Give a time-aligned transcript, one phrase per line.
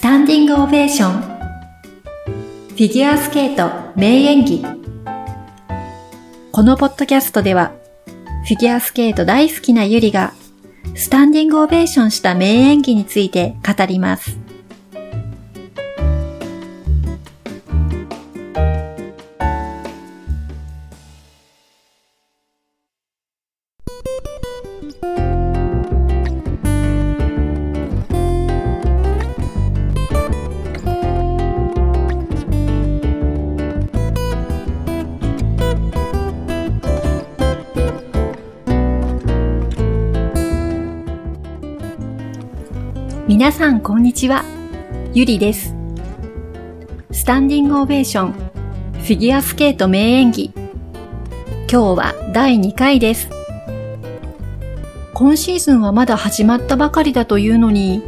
[0.00, 4.64] スタンディングオベーションフィギュアスケート名演技
[6.52, 7.72] このポッドキャストでは
[8.46, 10.32] フィギュアスケート大好きなゆりが
[10.94, 14.39] スタンディングオベーションした名演技について語ります。
[43.30, 44.42] 皆さんこんにちは。
[45.14, 45.76] ゆりです。
[47.12, 50.52] スタンディングオベーション、フィギュアスケート名演技。
[51.70, 53.30] 今日は第2回です。
[55.14, 58.02] 今シーズンはまだ始まったばかりだというのに、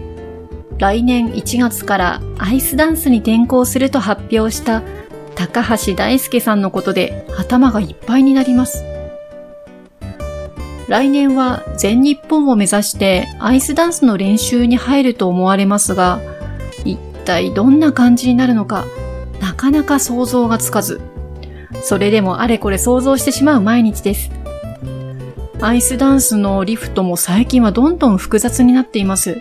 [0.78, 4.83] 来年1月からアイスダンスに転向すると発表した
[5.36, 8.91] 高橋大輔さんのことで頭がいっぱいになります。
[10.92, 16.20] 来年は全日本を目指してアイスダンスの練習に入ると思われますが、
[16.84, 18.84] 一体どんな感じになるのか、
[19.40, 21.00] なかなか想像がつかず、
[21.82, 24.30] それでもあれこれ想像してしまう毎日です。
[25.62, 29.40] アイスダンスのリフトも最近はどんどん複雑になっています。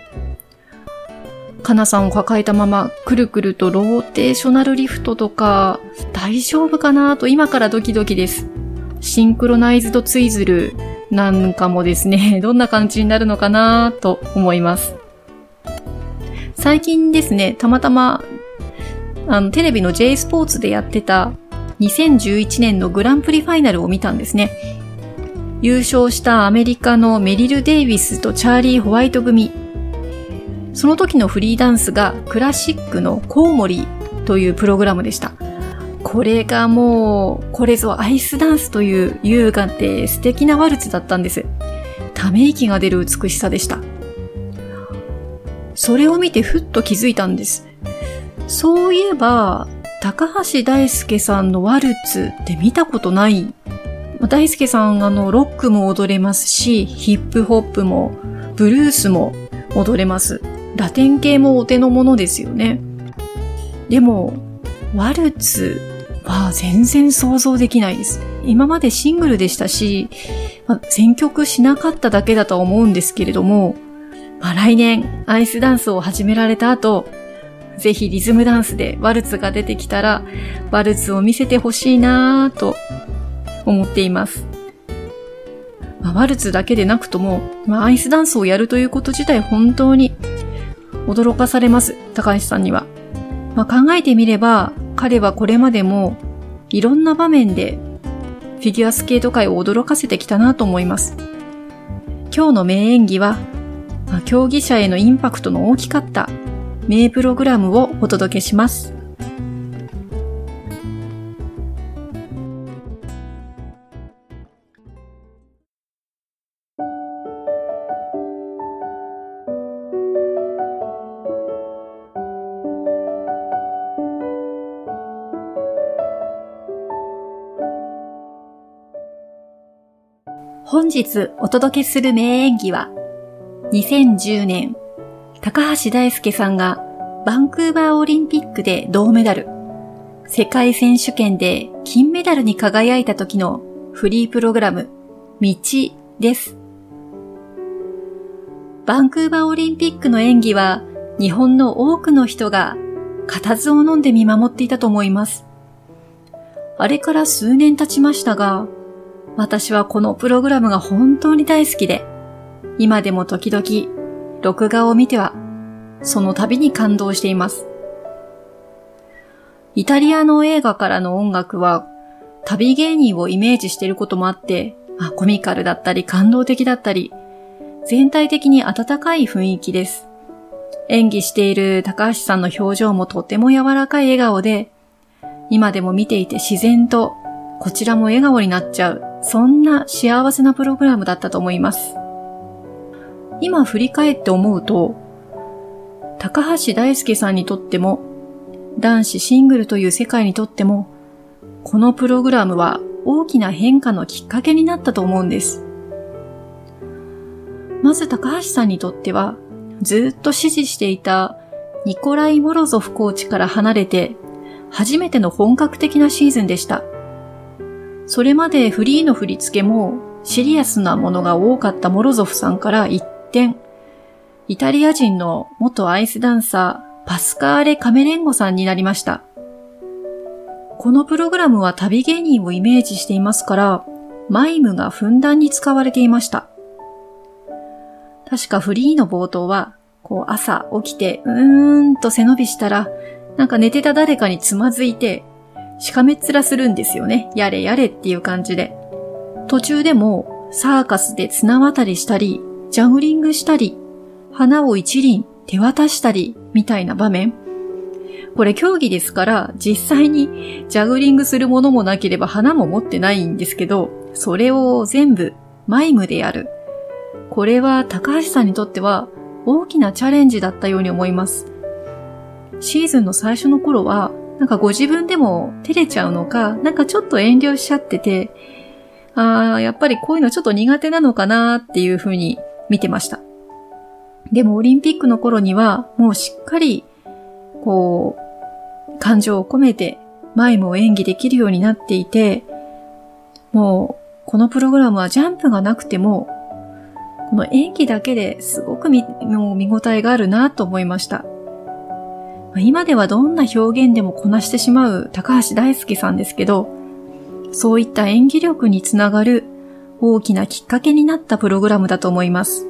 [1.64, 5.82] かなさんを抱えたままくるくるとローテーショナルリフトとか
[6.14, 8.48] 大丈夫かなと今からドキドキです。
[9.02, 10.76] シンクロナイズドツイズル、
[11.12, 14.96] なんかもですね、 どんな感じになるのかなと思います。
[16.56, 18.24] 最近ですね、たまたま、
[19.28, 21.34] あの、テレビの J スポーツでやってた
[21.82, 24.52] 2011年のグランプリファイナルを見たんですね。
[25.62, 29.52] 優勝したアメリカのメリル・デイビスとチャーリー・ホワイト組。
[30.74, 33.86] その時のフリーダンスがクラシックのコウモリ
[34.26, 35.34] というプログラムでした。
[36.04, 41.46] これがもう、これぞアイスダンスという優雅で素敵なワルツだったんです。
[42.14, 43.80] ため息が出る美しさでした。
[45.76, 47.68] それを見てふっと気づいたんです。
[48.48, 49.68] そういえば、
[50.02, 53.54] 高橋大輔さんのワルツって見たことない。
[54.28, 58.12] 大輔さんあの、ロックも踊れますし、ヒップホップも、
[58.56, 59.34] ブルースも
[59.76, 60.42] 踊れます。
[60.76, 62.80] ラテン系もお手の物ですよね。
[63.90, 64.34] でも、
[64.96, 65.91] ワルツ
[66.24, 68.22] は全然想像できないです。
[68.46, 70.10] 今までシングルでしたし、
[70.68, 73.76] まあ、選曲しなかっただけだと思うんですけれども、
[74.40, 77.08] まあ、来年アイスダンスを始められた後、
[77.78, 80.24] ぜひリズムダンスでワルツが出てきたら、
[80.70, 82.76] ワルツを見せてほしいなぁと
[83.66, 84.46] 思っています。
[86.02, 90.16] まあ、ワルツだけでなくとも、まあ、アイスダンスをやるということ自体本当に
[91.08, 92.86] 驚かされます、高橋さんには。
[93.56, 96.16] まあ、考えてみれば、彼はこれまでも
[96.70, 97.80] いろんな場面で
[98.58, 101.18] フィギュアスケート界を驚かせてきたなと思います。
[102.32, 103.40] 今日の名演技は、
[104.26, 106.30] 競技者へのインパクトの大きかった
[106.88, 108.94] 名プログラムをお届けします。
[130.72, 132.90] 本日お届けする名演技は、
[133.74, 134.78] 2010年、
[135.42, 136.82] 高橋大輔さんが
[137.26, 139.50] バンクーバーオリンピックで銅メダル、
[140.28, 143.62] 世界選手権で金メダルに輝いた時の
[143.92, 144.88] フリープログラム、
[145.42, 145.56] 道
[146.22, 146.56] です。
[148.86, 150.84] バンクーバーオリンピックの演技は
[151.20, 152.78] 日本の多くの人が
[153.28, 155.44] 固唾を飲んで見守っていたと思います。
[156.78, 158.68] あれから数年経ちましたが、
[159.42, 162.06] 私はこのプログラムが本当に大好きで、
[162.78, 163.92] 今でも時々、
[164.44, 165.34] 録画を見ては、
[166.04, 167.66] その度に感動しています。
[169.74, 171.88] イタリアの映画からの音楽は、
[172.46, 177.12] 旅芸人をイメージしていることもあって、まあ、コミカルだったり感動的だったり、
[177.88, 180.08] 全体的に温かい雰囲気です。
[180.88, 184.70] 演技している高橋さんの表情もとても柔らかい笑顔で、
[185.50, 187.14] 今でも見ていて自然と
[187.60, 191.96] こちらも笑顔になっちゃうそんな幸せなプログラムだったと思います。
[193.40, 194.96] 今振り返って思うと、
[196.20, 198.02] 高橋大輔さんにとっても、
[198.80, 200.88] 男子シングルという世界にとっても、
[201.64, 205.66] このプログラムは大きな変化のきっかけになったと思うんです。
[207.84, 209.36] まず高橋さんにとっては、
[209.82, 211.38] ずっと支持していた
[211.86, 214.16] ニコライ・モロゾフコーチから離れて、
[214.70, 216.84] 初めての本格的なシーズンでした。
[218.08, 219.94] それまでフリーの振り付けも
[220.24, 223.56] シリアスなものが多かったモロゾフさんから一転、
[224.48, 229.24] イタリア人の元アイスダンサー、パスカーレ・カメレンゴさんになりました。
[230.78, 233.86] このプログラムは旅芸人をイメージしていますから、
[234.30, 236.48] マイムがふんだんに使われていました。
[238.30, 242.88] 確かフリーの冒頭は、こう朝起きて、うーんと背伸びしたら、
[243.38, 245.24] なんか寝てた誰かにつまずいて、
[245.82, 247.32] しかめっ面するんですよね。
[247.36, 248.72] やれやれっていう感じで。
[249.48, 252.40] 途中でも、サーカスで綱渡りしたり、
[252.70, 253.76] ジャグリングしたり、
[254.32, 257.34] 花を一輪手渡したり、みたいな場面。
[258.36, 265.34] これ競技ですから、実際にジャグリングするものもなければ花も持ってないんですけど、それを全部
[265.66, 266.48] マイムでやる。
[267.32, 269.08] これは高橋さんにとっては
[269.48, 271.48] 大きなチャレンジだったように思います。
[272.60, 278.32] シーズンの最初の頃は、なんかご自分でも照れちゃうのか、なんかちょっと遠慮しちゃってて、
[279.14, 283.20] ああ、やっぱりこういうのちょっと苦手なのかなっていう風に見てました。
[284.32, 286.84] でもオリンピックの頃にはもうしっかり、
[287.64, 288.18] こ
[288.90, 290.00] う、感情を込めて
[290.34, 292.44] マイムを演技できるようになっていて、
[293.52, 296.28] もうこのプログラムはジャンプがなくても、
[297.30, 301.26] この演技だけですごく見もう見応えがあるなと思いました。
[302.58, 306.70] 今ではどんな表現でもこなしてしまう高橋大輔さんですけど、
[307.54, 309.46] そういった演技力につながる
[310.00, 312.68] 大きなきっかけになったプログラムだと思います。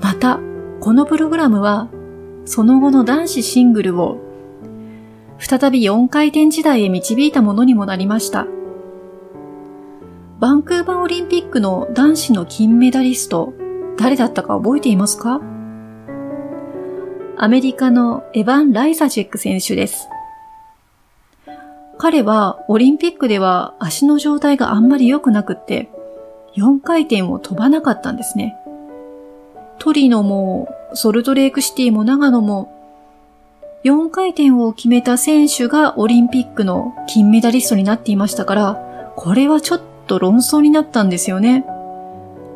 [0.00, 0.40] また、
[0.80, 1.88] このプログラムは、
[2.46, 4.18] その後の男子シングルを、
[5.38, 8.46] 再び4回転時代へ導いたものにもなりました。
[10.40, 13.52] バンクーバーオリンピックの男子の金メダリスト、
[13.98, 15.40] 誰だったか覚えていますか？
[17.40, 20.08] アメリカのエヴァン・ライザジェック選手です。
[21.96, 25.88] 彼はオリンピックでは足の状態があんまり良くなくって、
[26.56, 28.56] 4回転を飛ばなかったんですね。
[29.78, 32.74] トリノも、ソルトレイクシティも長野も、
[33.84, 41.64] 4回転を決めた選手がオリンピックの金メダリストになっていましたから、これはちょっと論争になったんですよね。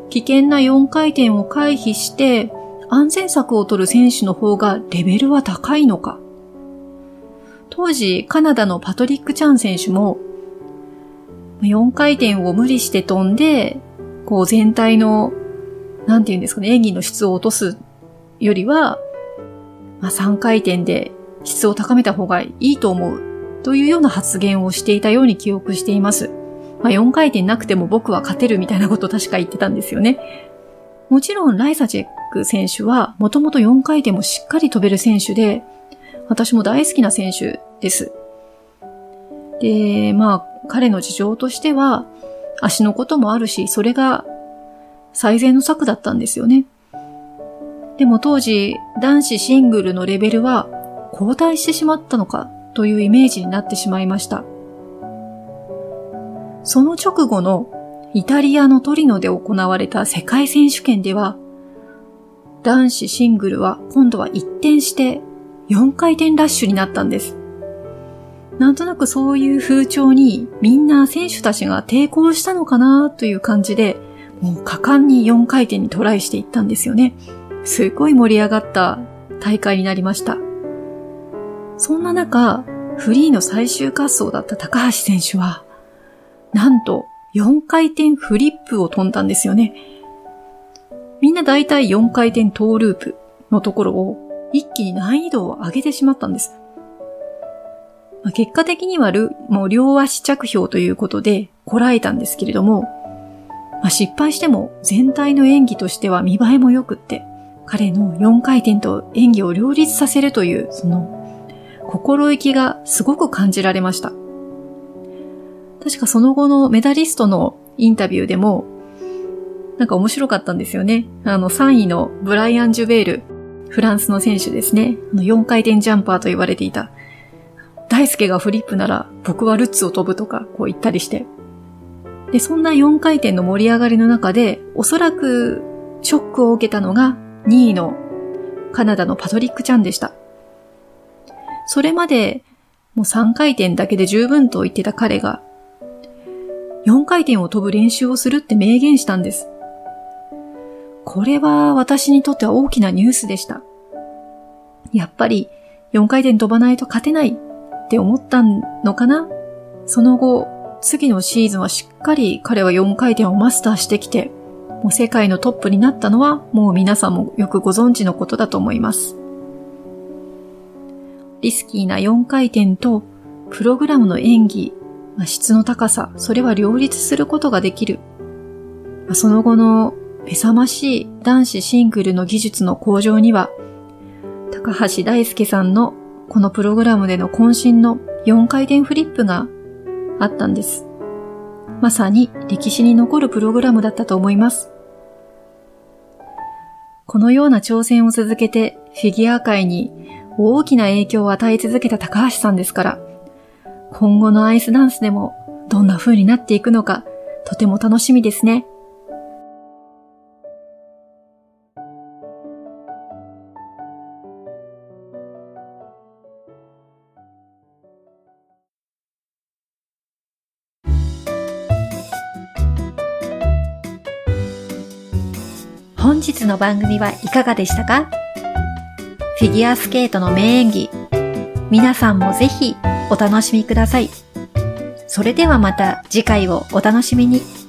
[0.09, 2.51] 危険な4回転を回避して
[2.93, 6.19] 安全策を取る選手の方がレベルは高いのか。
[7.71, 10.19] 当時カナダのパトリック・チャン選手も
[11.61, 13.79] 4回転を無理して飛んで、
[14.27, 15.33] こう全体の
[16.05, 17.77] なんて言うんですかね、演技の質を落とす
[18.39, 18.99] よりは、
[19.99, 21.11] まあ、3回転で
[21.43, 23.21] 質を高めた方がいいと思う
[23.63, 26.29] というような発言をしていたように記憶しています。
[26.83, 30.51] まあ、4回転なくても僕は勝てるみたいなこと確か言ってたんですよね。
[31.09, 35.63] もちろんライサチェック選手はもともと4回転もしっかり飛べる選手で、
[36.27, 38.11] 私も大好きな選手です。
[39.61, 42.05] で、まあ彼の事情としては
[42.61, 44.25] 足のこともあるし、それが
[45.13, 46.65] 最善の策だったんですよね。
[47.97, 50.67] でも当時、男子シングルのレベルは
[51.11, 54.43] 後退してしまったのかというイメージになってしまいました。
[56.63, 57.67] その直後の
[58.13, 61.37] イタリアのトリノで行われた世界選手権では、
[62.61, 65.21] 男子シングルは今度は一転して
[65.69, 67.35] 4回転ラッシュになったんです。
[68.59, 73.97] なんとなくそういう風潮にみんな選手たちが抵抗したのかなという感じで
[74.41, 77.15] もう果敢に4回転にトライしていったんですよね。
[77.63, 78.99] すごい盛り上がった
[79.39, 80.37] 大会になりました。
[81.77, 82.63] そんな中、
[82.97, 85.63] フリーの最終滑走だった高橋選手は、
[86.53, 89.73] なんと4回転フリップを飛んだんですよね。
[91.19, 93.15] みんな大体4回転トーループ
[93.49, 96.59] のところを一気に難易度を上げてしまったんです。
[98.23, 99.11] まあ、結果的には
[99.49, 102.83] もう両足着氷ということでこらえたんですけれども、
[103.81, 107.23] まあ、失敗しても全体の演技としては見栄えも良くって、
[107.65, 111.19] 彼の4回転と演技を両立させるという、その
[111.87, 114.11] 心意気がすごく感じられました。
[115.83, 118.65] 確かその後のメダリストのインタビューでも、
[119.77, 121.05] なんか面白かったんですよね。
[121.25, 123.23] あの3位のブライアン・ジュベール、
[123.69, 124.97] フランスの選手ですね。
[125.13, 126.91] あの4回転ジャンパーと言われていた。
[127.89, 131.25] 大輔がフリップなら僕はルッツを飛ぶとかこう言ったりして、
[132.31, 135.61] で、そんな4回転の盛り上がりの中で、おそらく
[136.01, 137.95] ショックを受けたのが2位の
[138.71, 140.13] カナダのパトリック・チャンでした。
[141.67, 142.43] それまで
[142.95, 145.41] もう3回転だけで十分と言ってた彼が、
[146.85, 149.47] 4回転を飛ぶ練習をするって明言したんです。
[151.05, 153.61] これは私にとっては大きなニュースでした。
[154.91, 155.49] やっぱり
[155.93, 159.27] 4回転飛ばないと勝てないって思ったのかな？
[159.85, 160.47] その後、
[160.81, 164.31] 次のシーズンはしっかり彼は4回転をマスターしてきて、
[164.81, 169.15] もう世界のトップになったのはもう皆さんもよくご存知のことだと思います。
[171.41, 173.03] リスキーな4回転と
[173.49, 174.73] プログラムの演技、
[175.17, 177.99] まあ、質の高さ、それは両立することができる。
[179.07, 179.93] まあ、その後の
[180.25, 183.49] 目覚ましい男子シングルの技術の向上には、
[184.51, 185.93] 高橋大輔さんの
[186.29, 189.47] このプログラムでの渾身の4回転フリップが
[190.19, 190.85] あったんです。
[191.81, 194.71] まさに歴史に残るプログラムだったと思います。
[197.05, 199.91] このような挑戦を続けてフィギュア界に
[200.37, 202.99] 大きな影響を与え続けた高橋さんですから、
[203.95, 205.33] 今後のアイスダンスでも
[205.69, 207.05] どんな風になっていくのか、
[207.45, 208.65] とても楽しみですね。
[225.97, 228.09] 本日の番組はいかがでしたか？
[229.39, 230.89] フィギュアスケートの名演技、
[231.71, 232.75] 皆さんもぜひ
[233.13, 234.09] お楽しみください。
[235.07, 237.62] それではまた次回をお楽しみに。